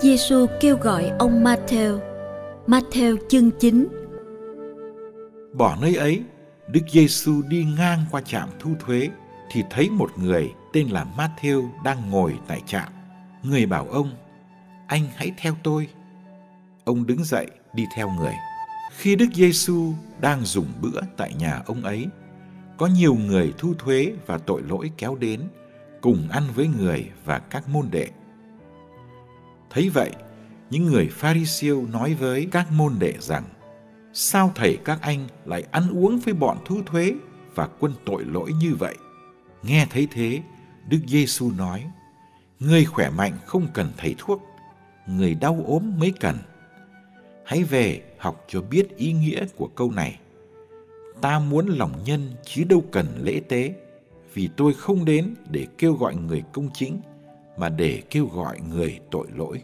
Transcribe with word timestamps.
Giêsu 0.00 0.46
kêu 0.60 0.76
gọi 0.76 1.12
ông 1.18 1.44
Matthew. 1.44 1.98
Matthew 2.66 3.16
chương 3.28 3.50
9 3.50 3.88
Bỏ 5.52 5.76
nơi 5.80 5.96
ấy, 5.96 6.22
Đức 6.68 6.80
Giêsu 6.92 7.42
đi 7.48 7.66
ngang 7.76 8.04
qua 8.10 8.20
trạm 8.20 8.48
thu 8.58 8.70
thuế 8.80 9.08
thì 9.50 9.62
thấy 9.70 9.90
một 9.90 10.10
người 10.16 10.52
tên 10.72 10.88
là 10.88 11.06
Matthew 11.16 11.68
đang 11.84 12.10
ngồi 12.10 12.34
tại 12.46 12.62
trạm. 12.66 12.88
Người 13.42 13.66
bảo 13.66 13.86
ông, 13.90 14.10
anh 14.86 15.02
hãy 15.16 15.32
theo 15.38 15.54
tôi. 15.62 15.88
Ông 16.84 17.06
đứng 17.06 17.24
dậy 17.24 17.46
đi 17.74 17.84
theo 17.96 18.10
người. 18.10 18.34
Khi 18.96 19.16
Đức 19.16 19.28
Giêsu 19.34 19.92
đang 20.20 20.44
dùng 20.44 20.66
bữa 20.80 21.00
tại 21.16 21.34
nhà 21.38 21.62
ông 21.66 21.82
ấy, 21.82 22.06
có 22.76 22.86
nhiều 22.86 23.14
người 23.14 23.54
thu 23.58 23.74
thuế 23.78 24.12
và 24.26 24.38
tội 24.38 24.62
lỗi 24.62 24.90
kéo 24.96 25.16
đến 25.20 25.40
cùng 26.00 26.28
ăn 26.30 26.42
với 26.54 26.68
người 26.78 27.10
và 27.24 27.38
các 27.38 27.68
môn 27.68 27.88
đệ. 27.90 28.08
Thấy 29.70 29.88
vậy, 29.88 30.10
những 30.70 30.86
người 30.86 31.08
Pharisêu 31.08 31.86
nói 31.92 32.14
với 32.14 32.48
các 32.52 32.72
môn 32.72 32.94
đệ 32.98 33.14
rằng: 33.20 33.44
Sao 34.12 34.52
thầy 34.54 34.78
các 34.84 34.98
anh 35.02 35.28
lại 35.44 35.64
ăn 35.70 35.90
uống 35.90 36.18
với 36.18 36.34
bọn 36.34 36.58
thu 36.64 36.82
thuế 36.86 37.14
và 37.54 37.68
quân 37.80 37.92
tội 38.04 38.24
lỗi 38.24 38.52
như 38.60 38.74
vậy? 38.74 38.94
Nghe 39.62 39.86
thấy 39.90 40.08
thế, 40.10 40.42
Đức 40.88 40.98
Giêsu 41.06 41.50
nói: 41.50 41.84
Người 42.60 42.84
khỏe 42.84 43.10
mạnh 43.10 43.32
không 43.46 43.66
cần 43.74 43.92
thầy 43.96 44.14
thuốc, 44.18 44.42
người 45.06 45.34
đau 45.34 45.64
ốm 45.66 45.98
mới 45.98 46.12
cần. 46.20 46.36
Hãy 47.44 47.64
về 47.64 48.02
học 48.18 48.44
cho 48.48 48.62
biết 48.62 48.96
ý 48.96 49.12
nghĩa 49.12 49.46
của 49.56 49.66
câu 49.66 49.90
này. 49.90 50.18
Ta 51.20 51.38
muốn 51.38 51.66
lòng 51.66 51.92
nhân 52.04 52.32
chứ 52.44 52.64
đâu 52.64 52.84
cần 52.92 53.06
lễ 53.22 53.40
tế, 53.48 53.74
vì 54.34 54.48
tôi 54.56 54.74
không 54.74 55.04
đến 55.04 55.34
để 55.50 55.66
kêu 55.78 55.94
gọi 55.94 56.16
người 56.16 56.42
công 56.52 56.70
chính, 56.74 57.00
mà 57.58 57.68
để 57.68 58.02
kêu 58.10 58.26
gọi 58.26 58.58
người 58.70 59.00
tội 59.10 59.26
lỗi. 59.36 59.62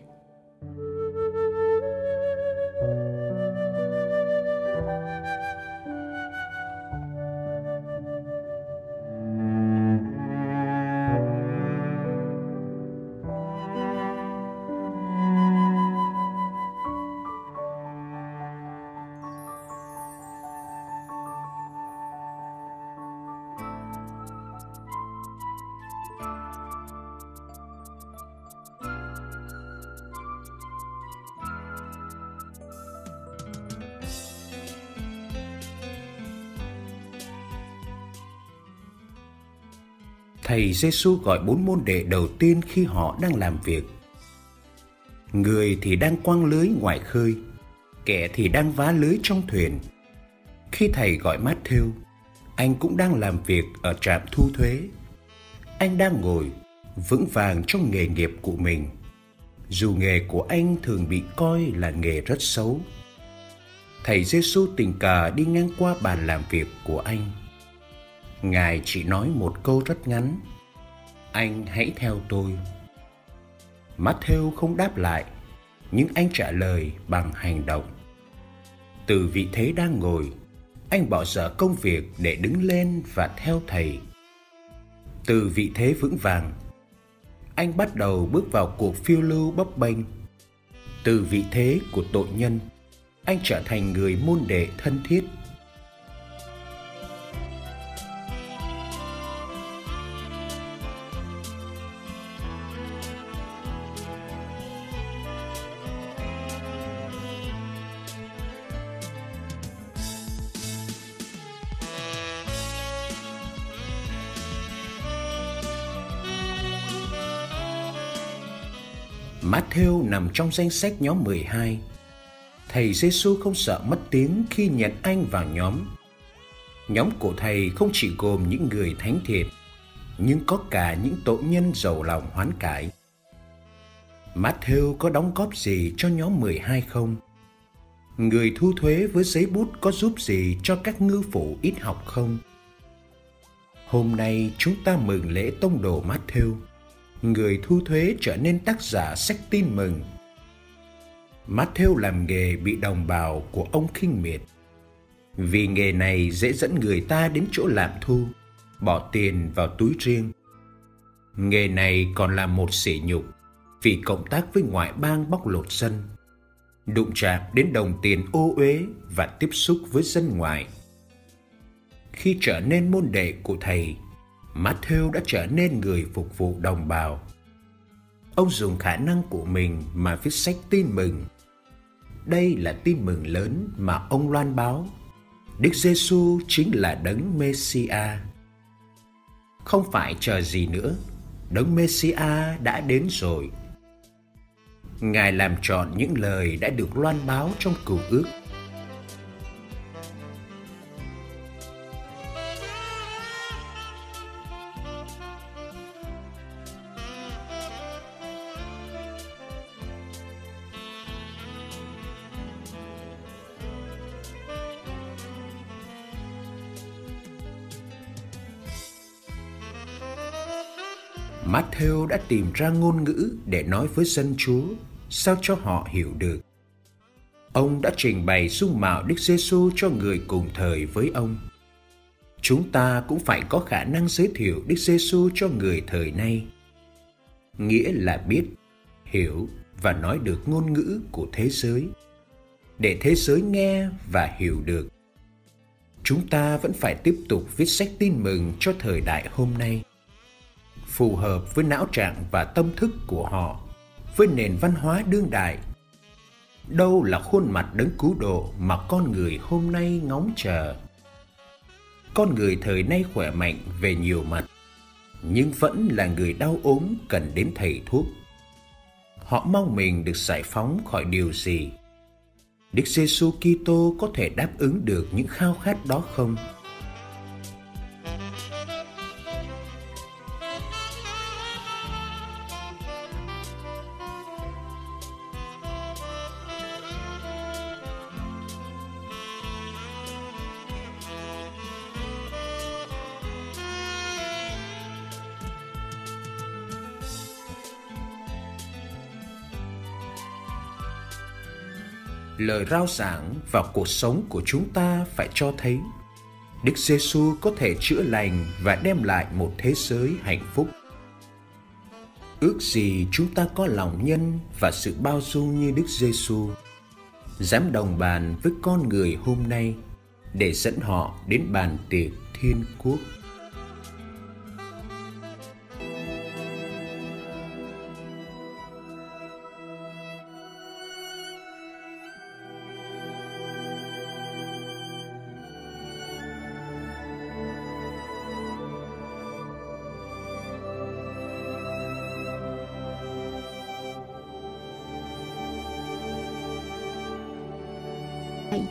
Thầy 40.55 40.73
Giêsu 40.73 41.17
gọi 41.17 41.39
bốn 41.39 41.65
môn 41.65 41.81
đệ 41.85 42.03
đầu 42.03 42.29
tiên 42.39 42.61
khi 42.69 42.85
họ 42.85 43.19
đang 43.21 43.37
làm 43.37 43.59
việc. 43.65 43.85
Người 45.33 45.79
thì 45.83 45.97
đang 45.97 46.17
quăng 46.17 46.45
lưới 46.45 46.69
ngoài 46.69 46.99
khơi, 46.99 47.35
kẻ 48.05 48.29
thì 48.35 48.49
đang 48.49 48.73
vá 48.73 48.93
lưới 48.93 49.19
trong 49.23 49.43
thuyền. 49.49 49.79
Khi 50.73 50.89
thầy 50.93 51.17
gọi 51.17 51.39
Matthew, 51.39 51.91
anh 52.57 52.75
cũng 52.75 52.97
đang 52.97 53.21
làm 53.21 53.43
việc 53.47 53.65
ở 53.83 53.95
trạm 54.01 54.21
thu 54.33 54.51
thuế. 54.55 54.81
Anh 55.79 55.99
đang 55.99 56.21
ngồi 56.21 56.51
vững 57.09 57.27
vàng 57.33 57.63
trong 57.67 57.91
nghề 57.91 58.07
nghiệp 58.07 58.31
của 58.43 58.57
mình. 58.57 58.87
Dù 59.69 59.95
nghề 59.95 60.21
của 60.29 60.47
anh 60.49 60.77
thường 60.83 61.09
bị 61.09 61.23
coi 61.37 61.73
là 61.75 61.91
nghề 61.91 62.21
rất 62.21 62.43
xấu. 62.43 62.81
Thầy 64.05 64.25
Giêsu 64.25 64.67
tình 64.77 64.93
cờ 64.99 65.31
đi 65.31 65.45
ngang 65.45 65.71
qua 65.79 65.95
bàn 66.03 66.27
làm 66.27 66.43
việc 66.51 66.67
của 66.85 66.99
anh 66.99 67.31
Ngài 68.51 68.81
chỉ 68.85 69.05
nói 69.05 69.29
một 69.29 69.55
câu 69.63 69.83
rất 69.87 70.09
ngắn. 70.09 70.41
Anh 71.33 71.67
hãy 71.67 71.93
theo 71.97 72.21
tôi. 72.29 72.59
Matthew 73.99 74.51
không 74.51 74.77
đáp 74.77 74.97
lại, 74.97 75.25
nhưng 75.93 76.09
anh 76.15 76.29
trả 76.33 76.51
lời 76.51 76.93
bằng 77.09 77.33
hành 77.35 77.67
động. 77.67 77.85
Từ 79.07 79.29
vị 79.33 79.49
thế 79.53 79.73
đang 79.73 79.99
ngồi, 79.99 80.33
anh 80.91 81.11
bỏ 81.11 81.25
dở 81.25 81.55
công 81.59 81.75
việc 81.75 82.05
để 82.19 82.35
đứng 82.37 82.63
lên 82.63 83.03
và 83.15 83.31
theo 83.37 83.63
thầy. 83.67 83.99
Từ 85.27 85.51
vị 85.55 85.71
thế 85.75 85.93
vững 85.93 86.17
vàng, 86.17 86.53
anh 87.55 87.77
bắt 87.77 87.97
đầu 87.97 88.29
bước 88.33 88.53
vào 88.53 88.75
cuộc 88.79 88.97
phiêu 88.97 89.21
lưu 89.21 89.51
bấp 89.51 89.79
bênh. 89.79 89.99
Từ 91.05 91.27
vị 91.31 91.45
thế 91.51 91.81
của 91.93 92.05
tội 92.13 92.27
nhân, 92.35 92.59
anh 93.25 93.39
trở 93.43 93.63
thành 93.65 93.93
người 93.93 94.19
môn 94.27 94.41
đệ 94.47 94.69
thân 94.79 95.01
thiết 95.09 95.25
Matthew 119.45 120.09
nằm 120.09 120.29
trong 120.35 120.53
danh 120.53 120.71
sách 120.71 120.93
nhóm 121.03 121.25
12. 121.25 121.79
Thầy 122.69 122.95
Giêsu 122.95 123.37
không 123.41 123.55
sợ 123.55 123.81
mất 123.89 123.99
tiếng 124.11 124.45
khi 124.51 124.69
nhận 124.69 124.93
anh 125.03 125.25
vào 125.31 125.45
nhóm. 125.45 125.81
Nhóm 126.89 127.11
của 127.19 127.35
thầy 127.37 127.71
không 127.71 127.91
chỉ 127.93 128.11
gồm 128.19 128.49
những 128.49 128.69
người 128.69 128.97
thánh 128.99 129.21
thiệt, 129.27 129.47
nhưng 130.19 130.41
có 130.47 130.57
cả 130.71 130.95
những 131.05 131.17
tội 131.25 131.43
nhân 131.43 131.73
giàu 131.75 132.03
lòng 132.03 132.31
hoán 132.33 132.53
cải. 132.59 132.91
Matthew 134.35 134.97
có 134.97 135.11
đóng 135.11 135.33
góp 135.35 135.57
gì 135.57 135.95
cho 135.97 136.09
nhóm 136.09 136.41
12 136.41 136.81
không? 136.81 137.17
Người 138.17 138.53
thu 138.57 138.73
thuế 138.77 139.07
với 139.07 139.25
giấy 139.25 139.47
bút 139.47 139.69
có 139.81 139.93
giúp 139.93 140.21
gì 140.21 140.59
cho 140.63 140.77
các 140.77 141.01
ngư 141.01 141.23
phủ 141.33 141.57
ít 141.63 141.75
học 141.81 142.03
không? 142.07 142.39
Hôm 143.87 144.17
nay 144.17 144.51
chúng 144.59 144.75
ta 144.85 144.97
mừng 144.97 145.31
lễ 145.31 145.53
tông 145.61 145.83
đồ 145.83 146.03
Matthew 146.03 146.55
người 147.33 147.61
thu 147.63 147.81
thuế 147.85 148.17
trở 148.21 148.37
nên 148.37 148.59
tác 148.59 148.83
giả 148.83 149.15
sách 149.17 149.37
tin 149.51 149.77
mừng. 149.77 150.01
Matthew 151.49 151.97
làm 151.97 152.27
nghề 152.27 152.57
bị 152.57 152.77
đồng 152.77 153.07
bào 153.07 153.43
của 153.53 153.67
ông 153.73 153.87
khinh 153.95 154.23
miệt. 154.23 154.41
Vì 155.37 155.67
nghề 155.67 155.93
này 155.93 156.31
dễ 156.31 156.53
dẫn 156.53 156.81
người 156.81 157.01
ta 157.01 157.29
đến 157.29 157.47
chỗ 157.53 157.67
làm 157.67 157.91
thu, 158.01 158.27
bỏ 158.81 159.09
tiền 159.13 159.51
vào 159.55 159.69
túi 159.69 159.93
riêng. 159.99 160.33
Nghề 161.37 161.69
này 161.69 162.09
còn 162.15 162.37
là 162.37 162.47
một 162.47 162.75
sỉ 162.75 163.03
nhục 163.05 163.25
vì 163.83 164.01
cộng 164.05 164.27
tác 164.27 164.55
với 164.55 164.63
ngoại 164.63 164.93
bang 164.93 165.31
bóc 165.31 165.47
lột 165.47 165.73
dân, 165.73 166.03
đụng 166.87 167.11
chạm 167.15 167.41
đến 167.55 167.73
đồng 167.73 167.99
tiền 168.03 168.25
ô 168.33 168.55
uế 168.57 168.81
và 169.11 169.27
tiếp 169.27 169.49
xúc 169.53 169.79
với 169.91 170.03
dân 170.03 170.39
ngoại. 170.39 170.67
Khi 172.13 172.39
trở 172.41 172.61
nên 172.61 172.91
môn 172.91 173.09
đệ 173.13 173.35
của 173.43 173.57
thầy, 173.61 173.97
Matthew 174.55 175.11
đã 175.11 175.21
trở 175.27 175.47
nên 175.47 175.81
người 175.81 176.07
phục 176.15 176.39
vụ 176.39 176.57
đồng 176.61 176.89
bào. 176.89 177.21
Ông 178.35 178.51
dùng 178.51 178.79
khả 178.79 178.97
năng 178.97 179.23
của 179.23 179.45
mình 179.45 179.83
mà 179.95 180.17
viết 180.17 180.35
sách 180.35 180.57
tin 180.71 180.87
mừng. 180.95 181.25
Đây 182.27 182.57
là 182.57 182.73
tin 182.73 183.07
mừng 183.07 183.27
lớn 183.27 183.69
mà 183.77 184.01
ông 184.11 184.31
loan 184.31 184.57
báo. 184.57 184.89
Đức 185.59 185.75
Giêsu 185.75 186.41
chính 186.49 186.71
là 186.75 186.95
đấng 186.95 187.39
Messia. 187.39 188.09
Không 189.65 189.93
phải 189.93 190.17
chờ 190.21 190.41
gì 190.41 190.67
nữa, 190.67 190.97
đấng 191.51 191.75
Messia 191.75 192.57
đã 192.63 192.81
đến 192.81 193.07
rồi. 193.11 193.51
Ngài 195.01 195.33
làm 195.33 195.57
trọn 195.63 195.91
những 195.97 196.19
lời 196.19 196.57
đã 196.57 196.69
được 196.69 196.97
loan 196.97 197.17
báo 197.27 197.51
trong 197.59 197.75
cựu 197.87 197.99
ước 198.11 198.25
đã 222.15 222.21
tìm 222.29 222.47
ra 222.55 222.71
ngôn 222.71 223.05
ngữ 223.05 223.37
để 223.47 223.63
nói 223.63 223.87
với 223.87 224.05
dân 224.05 224.35
Chúa 224.39 224.63
sao 225.11 225.37
cho 225.43 225.55
họ 225.55 225.89
hiểu 225.91 226.13
được. 226.19 226.41
Ông 227.53 227.83
đã 227.83 227.91
trình 227.97 228.27
bày 228.27 228.49
dung 228.49 228.81
mạo 228.81 229.03
Đức 229.03 229.19
Giêsu 229.19 229.71
cho 229.77 229.89
người 229.89 230.21
cùng 230.27 230.49
thời 230.55 230.87
với 230.87 231.11
ông. 231.15 231.37
Chúng 232.41 232.71
ta 232.71 233.03
cũng 233.09 233.19
phải 233.19 233.43
có 233.49 233.59
khả 233.59 233.85
năng 233.85 234.09
giới 234.09 234.31
thiệu 234.35 234.63
Đức 234.67 234.77
Giêsu 234.79 235.31
cho 235.35 235.49
người 235.49 235.83
thời 235.87 236.11
nay. 236.11 236.47
Nghĩa 237.59 237.93
là 237.93 238.17
biết, 238.29 238.43
hiểu 239.05 239.49
và 239.83 239.93
nói 239.93 240.19
được 240.23 240.49
ngôn 240.49 240.73
ngữ 240.73 241.01
của 241.13 241.27
thế 241.33 241.49
giới 241.49 241.89
để 242.79 242.99
thế 243.01 243.15
giới 243.15 243.41
nghe 243.41 243.89
và 244.13 244.35
hiểu 244.39 244.63
được 244.65 244.89
chúng 246.03 246.29
ta 246.29 246.57
vẫn 246.57 246.73
phải 246.73 246.95
tiếp 246.95 247.17
tục 247.29 247.57
viết 247.57 247.67
sách 247.67 247.89
tin 247.99 248.23
mừng 248.23 248.53
cho 248.61 248.73
thời 248.79 249.01
đại 249.01 249.29
hôm 249.33 249.55
nay 249.59 249.83
phù 250.95 251.17
hợp 251.17 251.55
với 251.55 251.65
não 251.65 251.87
trạng 251.93 252.25
và 252.31 252.45
tâm 252.45 252.71
thức 252.77 252.91
của 253.07 253.27
họ, 253.27 253.61
với 254.17 254.27
nền 254.27 254.57
văn 254.61 254.75
hóa 254.75 255.03
đương 255.07 255.31
đại. 255.31 255.59
Đâu 256.69 257.05
là 257.05 257.21
khuôn 257.21 257.53
mặt 257.53 257.75
đấng 257.75 257.91
cứu 257.99 258.17
độ 258.19 258.53
mà 258.59 258.79
con 258.89 259.13
người 259.13 259.39
hôm 259.43 259.73
nay 259.73 260.01
ngóng 260.05 260.33
chờ? 260.37 260.75
Con 262.15 262.35
người 262.35 262.59
thời 262.63 262.83
nay 262.83 263.05
khỏe 263.15 263.31
mạnh 263.31 263.59
về 263.81 263.95
nhiều 263.95 264.23
mặt, 264.23 264.45
nhưng 265.23 265.53
vẫn 265.59 265.89
là 265.91 266.07
người 266.07 266.33
đau 266.33 266.59
ốm 266.63 266.95
cần 267.09 267.33
đến 267.35 267.53
thầy 267.55 267.83
thuốc. 267.87 268.07
Họ 269.19 269.45
mong 269.45 269.77
mình 269.77 270.05
được 270.05 270.17
giải 270.17 270.43
phóng 270.43 270.85
khỏi 270.85 271.05
điều 271.05 271.33
gì? 271.33 271.71
Đức 272.73 272.87
giêsu 272.87 273.31
kitô 273.31 273.95
có 274.01 274.11
thể 274.15 274.29
đáp 274.29 274.49
ứng 274.59 274.85
được 274.85 275.09
những 275.13 275.27
khao 275.27 275.55
khát 275.63 275.87
đó 275.87 276.03
không? 276.15 276.37
Lời 302.39 302.65
rao 302.71 302.87
giảng 302.87 303.35
vào 303.51 303.71
cuộc 303.73 303.89
sống 303.89 304.23
của 304.29 304.43
chúng 304.47 304.69
ta 304.69 305.05
phải 305.17 305.29
cho 305.35 305.53
thấy 305.59 305.79
Đức 306.65 306.79
Giêsu 306.79 307.35
có 307.41 307.53
thể 307.57 307.77
chữa 307.81 308.03
lành 308.03 308.47
và 308.63 308.75
đem 308.83 309.03
lại 309.03 309.27
một 309.35 309.53
thế 309.59 309.73
giới 309.77 310.13
hạnh 310.23 310.47
phúc. 310.55 310.69
Ước 312.41 312.59
gì 312.61 313.07
chúng 313.13 313.35
ta 313.35 313.47
có 313.55 313.67
lòng 313.67 314.05
nhân 314.05 314.39
và 314.61 314.71
sự 314.73 314.95
bao 315.01 315.21
dung 315.21 315.61
như 315.61 315.71
Đức 315.71 315.87
Giêsu, 315.89 316.51
dám 317.39 317.73
đồng 317.73 317.99
bàn 317.99 318.37
với 318.43 318.53
con 318.63 318.89
người 318.89 319.19
hôm 319.21 319.39
nay 319.49 319.75
để 320.35 320.53
dẫn 320.53 320.81
họ 320.81 321.15
đến 321.29 321.53
bàn 321.53 321.79
tiệc 321.91 322.11
thiên 322.41 322.65
quốc. 322.79 322.99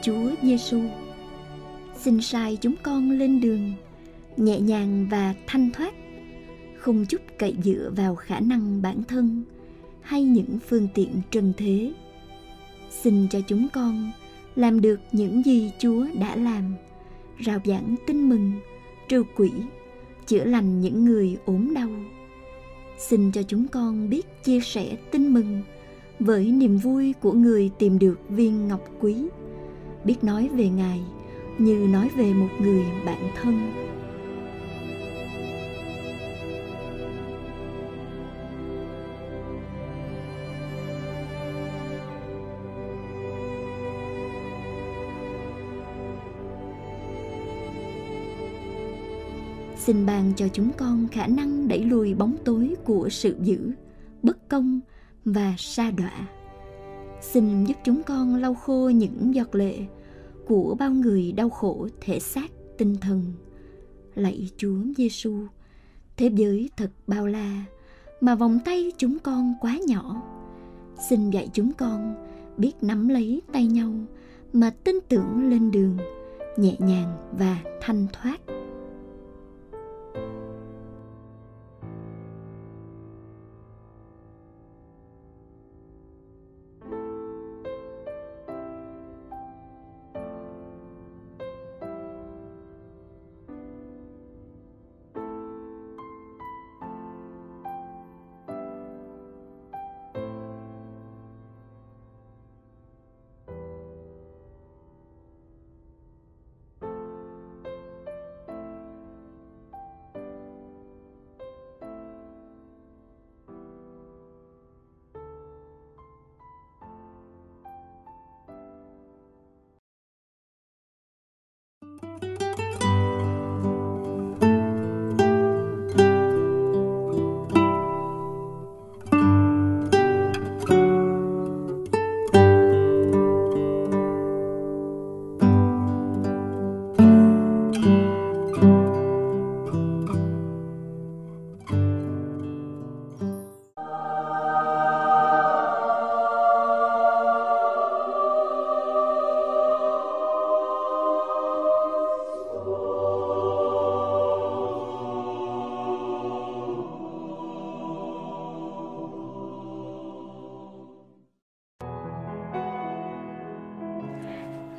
Chúa 0.04 0.32
Giêsu, 0.42 0.82
xin 1.96 2.22
sai 2.22 2.58
chúng 2.62 2.76
con 2.84 3.12
lên 3.12 3.42
đường 3.42 3.72
nhẹ 4.38 4.60
nhàng 4.60 5.08
và 5.12 5.36
thanh 5.48 5.72
thoát, 5.72 5.94
không 6.78 7.06
chút 7.06 7.22
cậy 7.38 7.56
dựa 7.64 7.92
vào 7.96 8.16
khả 8.16 8.40
năng 8.40 8.82
bản 8.82 9.04
thân 9.08 9.44
hay 10.02 10.24
những 10.24 10.60
phương 10.68 10.88
tiện 10.94 11.10
trần 11.32 11.54
thế. 11.58 11.94
Xin 12.90 13.28
cho 13.30 13.40
chúng 13.48 13.68
con 13.74 14.12
làm 14.56 14.82
được 14.82 15.00
những 15.12 15.44
gì 15.44 15.72
Chúa 15.80 16.06
đã 16.20 16.36
làm, 16.36 16.76
rao 17.46 17.60
giảng 17.66 17.96
tin 18.08 18.30
mừng, 18.30 18.52
trừ 19.10 19.24
quỷ, 19.36 19.52
chữa 20.28 20.44
lành 20.44 20.82
những 20.82 21.06
người 21.06 21.38
ốm 21.46 21.74
đau. 21.74 21.90
Xin 22.98 23.32
cho 23.32 23.44
chúng 23.44 23.68
con 23.68 24.10
biết 24.10 24.44
chia 24.44 24.60
sẻ 24.60 24.98
tin 25.12 25.34
mừng 25.34 25.62
với 26.20 26.52
niềm 26.52 26.78
vui 26.78 27.14
của 27.22 27.34
người 27.34 27.72
tìm 27.80 28.00
được 28.00 28.20
viên 28.30 28.68
ngọc 28.68 28.90
quý 29.00 29.16
biết 30.06 30.24
nói 30.24 30.50
về 30.54 30.70
ngài 30.70 31.02
như 31.58 31.88
nói 31.92 32.10
về 32.18 32.34
một 32.34 32.50
người 32.62 32.84
bạn 33.06 33.30
thân. 33.42 33.72
Xin 49.78 50.06
ban 50.06 50.34
cho 50.36 50.48
chúng 50.48 50.72
con 50.78 51.08
khả 51.12 51.28
năng 51.28 51.68
đẩy 51.68 51.80
lùi 51.80 52.14
bóng 52.14 52.36
tối 52.46 52.76
của 52.84 53.10
sự 53.10 53.36
dữ, 53.42 53.72
bất 54.22 54.50
công 54.50 54.80
và 55.26 55.56
sa 55.58 55.92
đọa 55.92 56.28
xin 57.24 57.66
giúp 57.66 57.78
chúng 57.84 58.04
con 58.04 58.36
lau 58.36 58.54
khô 58.54 58.90
những 58.90 59.36
giọt 59.36 59.56
lệ 59.56 59.78
của 60.48 60.76
bao 60.80 60.92
người 60.92 61.32
đau 61.32 61.50
khổ 61.50 61.88
thể 62.02 62.20
xác 62.20 62.52
tinh 62.78 62.96
thần. 63.02 63.34
Lạy 64.16 64.50
chúa 64.58 64.78
giêsu 64.98 65.34
thế 66.18 66.30
giới 66.36 66.70
thật 66.78 66.92
bao 67.08 67.28
la 67.28 67.64
mà 68.22 68.36
vòng 68.36 68.60
tay 68.66 68.92
chúng 68.98 69.20
con 69.20 69.54
quá 69.62 69.78
nhỏ. 69.88 70.22
Xin 71.10 71.30
dạy 71.30 71.50
chúng 71.54 71.72
con 71.74 72.16
biết 72.58 72.72
nắm 72.82 73.08
lấy 73.08 73.42
tay 73.52 73.66
nhau 73.68 73.92
mà 74.54 74.70
tin 74.70 74.96
tưởng 75.10 75.50
lên 75.50 75.72
đường, 75.72 75.98
nhẹ 76.58 76.76
nhàng 76.80 77.18
và 77.40 77.58
thanh 77.82 78.08
thoát. 78.14 78.38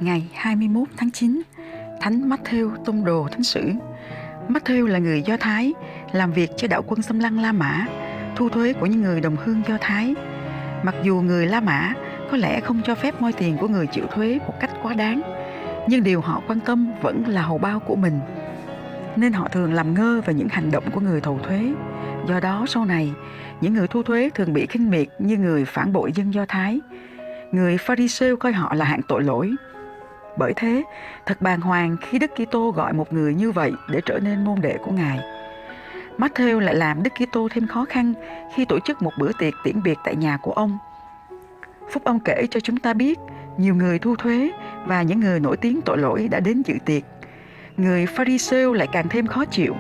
Ngày 0.01 0.31
21 0.35 0.89
tháng 0.97 1.11
9, 1.11 1.43
Thánh 2.01 2.29
Matthew 2.29 2.77
Tông 2.85 3.05
Đồ 3.05 3.29
Thánh 3.31 3.43
Sử. 3.43 3.71
Matthew 4.49 4.87
là 4.87 4.99
người 4.99 5.23
Do 5.23 5.37
Thái, 5.37 5.75
làm 6.13 6.33
việc 6.33 6.51
cho 6.57 6.69
đạo 6.69 6.83
quân 6.87 7.03
xâm 7.03 7.19
lăng 7.19 7.39
La 7.39 7.53
Mã, 7.53 7.87
thu 8.37 8.49
thuế 8.49 8.73
của 8.73 8.87
những 8.87 9.03
người 9.03 9.21
đồng 9.21 9.37
hương 9.45 9.63
Do 9.69 9.79
Thái. 9.81 10.15
Mặc 10.83 10.95
dù 11.03 11.21
người 11.21 11.47
La 11.47 11.61
Mã 11.61 11.93
có 12.31 12.37
lẽ 12.37 12.61
không 12.61 12.81
cho 12.85 12.95
phép 12.95 13.21
moi 13.21 13.33
tiền 13.33 13.57
của 13.61 13.69
người 13.69 13.87
chịu 13.87 14.07
thuế 14.07 14.39
một 14.47 14.55
cách 14.61 14.71
quá 14.83 14.95
đáng, 14.95 15.23
nhưng 15.89 16.03
điều 16.03 16.21
họ 16.21 16.43
quan 16.49 16.61
tâm 16.61 16.93
vẫn 17.03 17.25
là 17.29 17.43
hầu 17.43 17.59
bao 17.59 17.81
của 17.81 17.97
mình. 17.97 18.21
Nên 19.17 19.33
họ 19.33 19.49
thường 19.49 19.75
làm 19.75 19.95
ngơ 19.95 20.21
về 20.27 20.35
những 20.35 20.49
hành 20.49 20.71
động 20.71 20.85
của 20.93 21.01
người 21.01 21.21
thầu 21.21 21.39
thuế 21.39 21.75
Do 22.29 22.41
đó 22.41 22.65
sau 22.69 22.85
này, 22.85 23.13
những 23.61 23.75
người 23.75 23.89
thu 23.89 24.03
thuế 24.03 24.31
thường 24.35 24.53
bị 24.53 24.67
khinh 24.67 24.91
miệt 24.91 25.09
như 25.19 25.37
người 25.37 25.65
phản 25.65 25.93
bội 25.93 26.13
dân 26.13 26.35
Do 26.35 26.45
Thái. 26.49 26.81
Người 27.53 27.79
Pharisee 27.79 28.37
coi 28.41 28.53
họ 28.53 28.75
là 28.75 28.85
hạng 28.85 29.01
tội 29.09 29.23
lỗi. 29.23 29.51
Bởi 30.37 30.53
thế, 30.57 30.83
thật 31.27 31.43
bàng 31.43 31.61
hoàng 31.61 31.97
khi 32.01 32.19
Đức 32.19 32.31
Kitô 32.35 32.71
gọi 32.71 32.93
một 32.93 33.13
người 33.13 33.35
như 33.35 33.53
vậy 33.53 33.73
để 33.91 34.01
trở 34.07 34.19
nên 34.19 34.45
môn 34.45 34.61
đệ 34.61 34.77
của 34.85 34.91
Ngài. 34.91 35.21
Matthew 36.19 36.61
lại 36.61 36.75
làm 36.75 37.03
Đức 37.03 37.13
Kitô 37.15 37.49
thêm 37.51 37.67
khó 37.67 37.85
khăn 37.85 38.15
khi 38.55 38.65
tổ 38.65 38.79
chức 38.81 39.03
một 39.03 39.13
bữa 39.19 39.31
tiệc 39.39 39.55
tiễn 39.65 39.83
biệt 39.83 39.99
tại 40.05 40.17
nhà 40.17 40.37
của 40.37 40.53
ông. 40.53 40.79
Phúc 41.91 42.05
ông 42.05 42.21
kể 42.21 42.47
cho 42.51 42.61
chúng 42.61 42.77
ta 42.77 42.93
biết 42.93 43.19
nhiều 43.57 43.75
người 43.75 43.99
thu 43.99 44.17
thuế 44.17 44.51
và 44.87 45.03
những 45.03 45.21
người 45.21 45.41
nổi 45.41 45.57
tiếng 45.57 45.81
tội 45.85 45.99
lỗi 45.99 46.29
đã 46.31 46.41
đến 46.41 46.63
dự 46.63 46.75
tiệc. 46.85 47.03
Người 47.77 48.07
Pharisee 48.07 48.67
lại 48.75 48.89
càng 48.93 49.09
thêm 49.09 49.27
khó 49.27 49.45
chịu. 49.45 49.75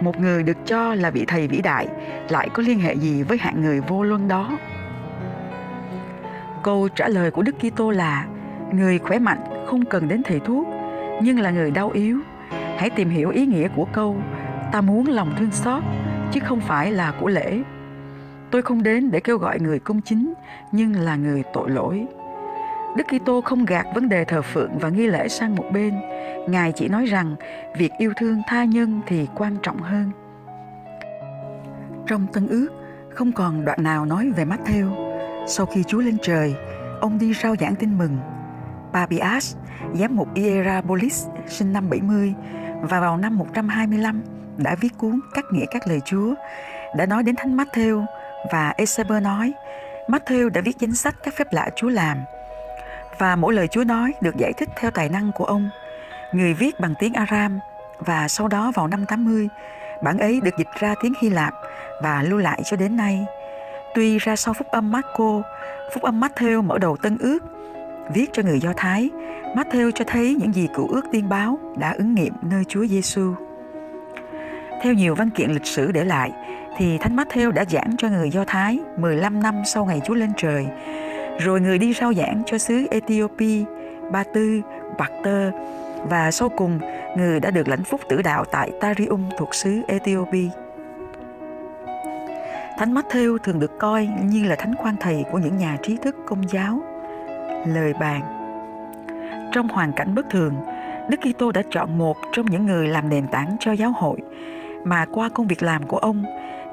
Một 0.00 0.20
người 0.20 0.42
được 0.42 0.56
cho 0.66 0.94
là 0.94 1.10
vị 1.10 1.24
thầy 1.28 1.48
vĩ 1.48 1.60
đại 1.60 1.88
lại 2.28 2.48
có 2.52 2.62
liên 2.62 2.80
hệ 2.80 2.94
gì 2.94 3.22
với 3.22 3.38
hạng 3.38 3.60
người 3.62 3.80
vô 3.80 4.02
luân 4.02 4.28
đó? 4.28 4.58
Câu 6.62 6.88
trả 6.88 7.08
lời 7.08 7.30
của 7.30 7.42
Đức 7.42 7.54
Kitô 7.60 7.90
là 7.90 8.26
người 8.72 8.98
khỏe 8.98 9.18
mạnh 9.18 9.51
không 9.66 9.84
cần 9.84 10.08
đến 10.08 10.22
thầy 10.24 10.40
thuốc, 10.40 10.66
nhưng 11.22 11.40
là 11.40 11.50
người 11.50 11.70
đau 11.70 11.90
yếu. 11.90 12.18
Hãy 12.50 12.90
tìm 12.90 13.10
hiểu 13.10 13.30
ý 13.30 13.46
nghĩa 13.46 13.68
của 13.76 13.86
câu 13.92 14.16
ta 14.72 14.80
muốn 14.80 15.08
lòng 15.08 15.34
thương 15.38 15.50
xót 15.50 15.82
chứ 16.32 16.40
không 16.40 16.60
phải 16.60 16.92
là 16.92 17.12
của 17.20 17.28
lễ. 17.28 17.62
Tôi 18.50 18.62
không 18.62 18.82
đến 18.82 19.10
để 19.10 19.20
kêu 19.20 19.38
gọi 19.38 19.60
người 19.60 19.78
công 19.78 20.00
chính, 20.00 20.34
nhưng 20.72 20.92
là 20.94 21.16
người 21.16 21.42
tội 21.52 21.70
lỗi. 21.70 22.06
Đức 22.96 23.04
Kitô 23.06 23.40
không 23.40 23.64
gạt 23.64 23.86
vấn 23.94 24.08
đề 24.08 24.24
thờ 24.24 24.42
phượng 24.42 24.78
và 24.78 24.88
nghi 24.88 25.06
lễ 25.06 25.28
sang 25.28 25.56
một 25.56 25.64
bên. 25.72 25.94
Ngài 26.48 26.72
chỉ 26.72 26.88
nói 26.88 27.06
rằng 27.06 27.36
việc 27.76 27.92
yêu 27.98 28.12
thương 28.16 28.42
tha 28.46 28.64
nhân 28.64 29.00
thì 29.06 29.26
quan 29.34 29.56
trọng 29.62 29.78
hơn. 29.78 30.10
Trong 32.06 32.26
Tân 32.32 32.48
Ước, 32.48 32.68
không 33.10 33.32
còn 33.32 33.64
đoạn 33.64 33.82
nào 33.82 34.04
nói 34.04 34.30
về 34.36 34.44
Matthew. 34.44 35.12
Sau 35.46 35.66
khi 35.66 35.82
Chúa 35.82 35.98
lên 35.98 36.16
trời, 36.22 36.54
ông 37.00 37.18
đi 37.18 37.34
rao 37.34 37.56
giảng 37.56 37.74
tin 37.74 37.98
mừng. 37.98 38.16
Papias, 38.92 39.56
giám 39.94 40.16
mục 40.16 40.28
Hierapolis, 40.34 41.26
sinh 41.46 41.72
năm 41.72 41.90
70 41.90 42.34
và 42.82 43.00
vào 43.00 43.16
năm 43.16 43.38
125 43.38 44.22
đã 44.56 44.74
viết 44.80 44.92
cuốn 44.98 45.20
Cắt 45.34 45.44
nghĩa 45.52 45.66
các 45.70 45.86
lời 45.86 46.00
Chúa, 46.04 46.34
đã 46.96 47.06
nói 47.06 47.22
đến 47.22 47.36
Thánh 47.36 47.56
Matthew 47.56 48.04
và 48.52 48.74
Eseber 48.76 49.22
nói 49.22 49.52
Matthew 50.08 50.48
đã 50.48 50.60
viết 50.60 50.78
danh 50.78 50.94
sách 50.94 51.14
các 51.22 51.34
phép 51.36 51.52
lạ 51.52 51.70
Chúa 51.76 51.88
làm 51.88 52.18
và 53.18 53.36
mỗi 53.36 53.54
lời 53.54 53.68
Chúa 53.68 53.84
nói 53.84 54.12
được 54.20 54.36
giải 54.36 54.52
thích 54.52 54.68
theo 54.76 54.90
tài 54.90 55.08
năng 55.08 55.32
của 55.32 55.44
ông. 55.44 55.70
Người 56.32 56.54
viết 56.54 56.80
bằng 56.80 56.94
tiếng 56.98 57.14
Aram 57.14 57.58
và 57.98 58.28
sau 58.28 58.48
đó 58.48 58.72
vào 58.74 58.88
năm 58.88 59.06
80, 59.06 59.48
bản 60.02 60.18
ấy 60.18 60.40
được 60.40 60.58
dịch 60.58 60.68
ra 60.80 60.94
tiếng 61.02 61.12
Hy 61.20 61.30
Lạp 61.30 61.54
và 62.02 62.22
lưu 62.22 62.38
lại 62.38 62.62
cho 62.64 62.76
đến 62.76 62.96
nay. 62.96 63.26
Tuy 63.94 64.18
ra 64.18 64.36
sau 64.36 64.54
phúc 64.54 64.66
âm 64.70 64.92
Marco, 64.92 65.42
phúc 65.94 66.02
âm 66.02 66.20
Matthew 66.20 66.62
mở 66.62 66.78
đầu 66.78 66.96
Tân 66.96 67.18
Ước, 67.18 67.38
viết 68.14 68.30
cho 68.32 68.42
người 68.42 68.60
Do 68.60 68.72
Thái, 68.76 69.10
Matthew 69.56 69.90
cho 69.90 70.04
thấy 70.08 70.36
những 70.40 70.54
gì 70.54 70.68
cựu 70.74 70.88
ước 70.88 71.02
tiên 71.12 71.28
báo 71.28 71.58
đã 71.76 71.94
ứng 71.98 72.14
nghiệm 72.14 72.32
nơi 72.42 72.64
Chúa 72.64 72.86
Giêsu. 72.86 73.34
Theo 74.82 74.92
nhiều 74.92 75.14
văn 75.14 75.30
kiện 75.30 75.50
lịch 75.50 75.66
sử 75.66 75.92
để 75.92 76.04
lại, 76.04 76.32
thì 76.76 76.98
Thánh 76.98 77.16
Matthew 77.16 77.50
đã 77.50 77.64
giảng 77.64 77.94
cho 77.98 78.08
người 78.08 78.30
Do 78.30 78.44
Thái 78.46 78.78
15 78.96 79.42
năm 79.42 79.62
sau 79.66 79.84
ngày 79.84 80.00
Chúa 80.04 80.14
lên 80.14 80.30
trời, 80.36 80.66
rồi 81.40 81.60
người 81.60 81.78
đi 81.78 81.92
rao 81.92 82.14
giảng 82.14 82.42
cho 82.46 82.58
xứ 82.58 82.86
Ethiopia, 82.90 83.64
Ba 84.12 84.24
Tư, 84.34 84.60
Bạc 84.98 85.10
Tơ 85.24 85.50
và 86.08 86.30
sau 86.30 86.48
cùng 86.48 86.78
người 87.16 87.40
đã 87.40 87.50
được 87.50 87.68
lãnh 87.68 87.84
phúc 87.84 88.00
tử 88.08 88.22
đạo 88.22 88.44
tại 88.44 88.70
Tarium 88.80 89.28
thuộc 89.38 89.54
xứ 89.54 89.80
Ethiopia. 89.88 90.48
Thánh 92.78 92.94
Matthew 92.94 93.38
thường 93.38 93.58
được 93.58 93.78
coi 93.78 94.08
như 94.22 94.44
là 94.44 94.56
thánh 94.56 94.74
quan 94.82 94.96
thầy 95.00 95.24
của 95.32 95.38
những 95.38 95.56
nhà 95.56 95.76
trí 95.82 95.96
thức 95.96 96.16
công 96.26 96.48
giáo. 96.48 96.91
Lời 97.66 97.92
bàn 98.00 98.22
Trong 99.52 99.68
hoàn 99.68 99.92
cảnh 99.92 100.14
bất 100.14 100.30
thường, 100.30 100.54
Đức 101.10 101.20
Kitô 101.20 101.52
đã 101.52 101.62
chọn 101.70 101.98
một 101.98 102.16
trong 102.32 102.46
những 102.46 102.66
người 102.66 102.88
làm 102.88 103.08
nền 103.08 103.28
tảng 103.28 103.56
cho 103.60 103.72
giáo 103.72 103.92
hội 103.92 104.18
mà 104.84 105.06
qua 105.12 105.28
công 105.28 105.46
việc 105.46 105.62
làm 105.62 105.86
của 105.86 105.98
ông, 105.98 106.24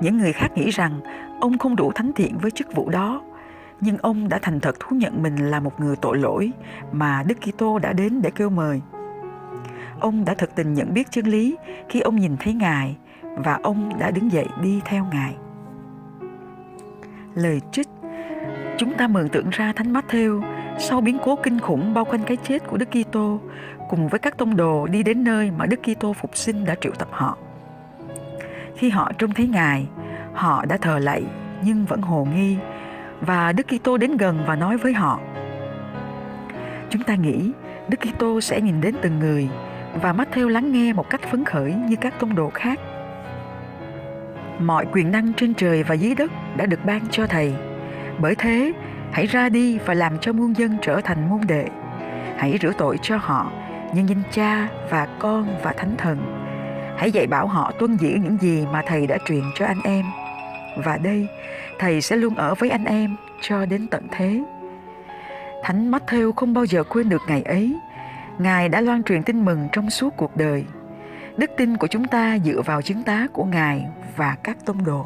những 0.01 0.17
người 0.17 0.33
khác 0.33 0.47
nghĩ 0.55 0.69
rằng 0.69 0.99
ông 1.39 1.57
không 1.57 1.75
đủ 1.75 1.91
thánh 1.91 2.11
thiện 2.13 2.37
với 2.41 2.51
chức 2.51 2.75
vụ 2.75 2.89
đó. 2.89 3.21
Nhưng 3.81 3.97
ông 3.97 4.29
đã 4.29 4.39
thành 4.41 4.59
thật 4.59 4.75
thú 4.79 4.95
nhận 4.95 5.23
mình 5.23 5.35
là 5.35 5.59
một 5.59 5.79
người 5.79 5.95
tội 5.95 6.17
lỗi 6.17 6.51
mà 6.91 7.23
Đức 7.27 7.37
Kitô 7.41 7.79
đã 7.79 7.93
đến 7.93 8.21
để 8.21 8.31
kêu 8.35 8.49
mời. 8.49 8.81
Ông 9.99 10.25
đã 10.25 10.33
thực 10.33 10.55
tình 10.55 10.73
nhận 10.73 10.93
biết 10.93 11.11
chân 11.11 11.25
lý 11.25 11.57
khi 11.89 11.99
ông 11.99 12.15
nhìn 12.15 12.37
thấy 12.39 12.53
Ngài 12.53 12.97
và 13.21 13.59
ông 13.63 13.99
đã 13.99 14.11
đứng 14.11 14.31
dậy 14.31 14.47
đi 14.61 14.81
theo 14.85 15.05
Ngài. 15.11 15.35
Lời 17.35 17.61
trích 17.71 17.87
Chúng 18.77 18.93
ta 18.93 19.07
mường 19.07 19.29
tượng 19.29 19.49
ra 19.49 19.73
Thánh 19.75 19.93
Matthew 19.93 20.41
sau 20.79 21.01
biến 21.01 21.17
cố 21.23 21.35
kinh 21.35 21.59
khủng 21.59 21.93
bao 21.93 22.05
quanh 22.05 22.23
cái 22.23 22.37
chết 22.37 22.67
của 22.67 22.77
Đức 22.77 22.89
Kitô 22.91 23.39
cùng 23.89 24.07
với 24.07 24.19
các 24.19 24.37
tông 24.37 24.55
đồ 24.55 24.87
đi 24.87 25.03
đến 25.03 25.23
nơi 25.23 25.51
mà 25.51 25.65
Đức 25.65 25.79
Kitô 25.83 26.13
phục 26.13 26.37
sinh 26.37 26.65
đã 26.65 26.75
triệu 26.81 26.91
tập 26.91 27.07
họ. 27.11 27.37
Khi 28.75 28.89
họ 28.89 29.11
trông 29.17 29.31
thấy 29.31 29.47
Ngài, 29.47 29.87
họ 30.33 30.65
đã 30.65 30.77
thờ 30.77 30.99
lạy 30.99 31.23
nhưng 31.63 31.85
vẫn 31.85 32.01
hồ 32.01 32.27
nghi 32.35 32.57
và 33.21 33.51
Đức 33.51 33.67
Kitô 33.67 33.97
đến 33.97 34.17
gần 34.17 34.43
và 34.47 34.55
nói 34.55 34.77
với 34.77 34.93
họ. 34.93 35.19
Chúng 36.89 37.03
ta 37.03 37.15
nghĩ 37.15 37.51
Đức 37.87 37.97
Kitô 37.99 38.41
sẽ 38.41 38.61
nhìn 38.61 38.81
đến 38.81 38.95
từng 39.01 39.19
người 39.19 39.49
và 40.01 40.13
mắt 40.13 40.27
theo 40.31 40.47
lắng 40.47 40.71
nghe 40.71 40.93
một 40.93 41.09
cách 41.09 41.21
phấn 41.31 41.45
khởi 41.45 41.73
như 41.73 41.95
các 41.95 42.19
tông 42.19 42.35
đồ 42.35 42.49
khác. 42.49 42.79
Mọi 44.59 44.85
quyền 44.91 45.11
năng 45.11 45.33
trên 45.33 45.53
trời 45.53 45.83
và 45.83 45.95
dưới 45.95 46.15
đất 46.15 46.31
đã 46.57 46.65
được 46.65 46.85
ban 46.85 47.01
cho 47.11 47.27
Thầy. 47.27 47.53
Bởi 48.19 48.35
thế, 48.35 48.73
hãy 49.11 49.25
ra 49.25 49.49
đi 49.49 49.77
và 49.85 49.93
làm 49.93 50.17
cho 50.19 50.33
muôn 50.33 50.57
dân 50.57 50.77
trở 50.81 51.01
thành 51.01 51.29
môn 51.29 51.41
đệ. 51.47 51.67
Hãy 52.37 52.57
rửa 52.61 52.71
tội 52.77 52.97
cho 53.01 53.17
họ 53.17 53.51
nhân 53.93 54.09
danh 54.09 54.21
Cha 54.31 54.67
và 54.89 55.07
Con 55.19 55.47
và 55.63 55.73
Thánh 55.73 55.95
Thần 55.97 56.39
Hãy 56.99 57.11
dạy 57.11 57.27
bảo 57.27 57.47
họ 57.47 57.71
tuân 57.79 57.97
giữ 57.97 58.09
những 58.09 58.37
gì 58.41 58.65
mà 58.71 58.81
Thầy 58.87 59.07
đã 59.07 59.17
truyền 59.25 59.43
cho 59.55 59.65
anh 59.65 59.79
em. 59.83 60.05
Và 60.83 60.97
đây, 60.97 61.27
Thầy 61.79 62.01
sẽ 62.01 62.15
luôn 62.15 62.35
ở 62.35 62.55
với 62.55 62.69
anh 62.69 62.85
em 62.85 63.15
cho 63.41 63.65
đến 63.65 63.87
tận 63.87 64.07
thế. 64.11 64.43
Thánh 65.63 65.91
Matthew 65.91 66.31
không 66.31 66.53
bao 66.53 66.65
giờ 66.65 66.83
quên 66.83 67.09
được 67.09 67.21
ngày 67.27 67.41
ấy. 67.41 67.75
Ngài 68.39 68.69
đã 68.69 68.81
loan 68.81 69.03
truyền 69.03 69.23
tin 69.23 69.45
mừng 69.45 69.67
trong 69.71 69.89
suốt 69.89 70.13
cuộc 70.17 70.37
đời. 70.37 70.65
Đức 71.37 71.51
tin 71.57 71.77
của 71.77 71.87
chúng 71.87 72.07
ta 72.07 72.37
dựa 72.45 72.61
vào 72.61 72.81
chứng 72.81 73.03
tá 73.03 73.27
của 73.33 73.45
Ngài 73.45 73.85
và 74.15 74.35
các 74.43 74.57
tông 74.65 74.85
đồ. 74.85 75.05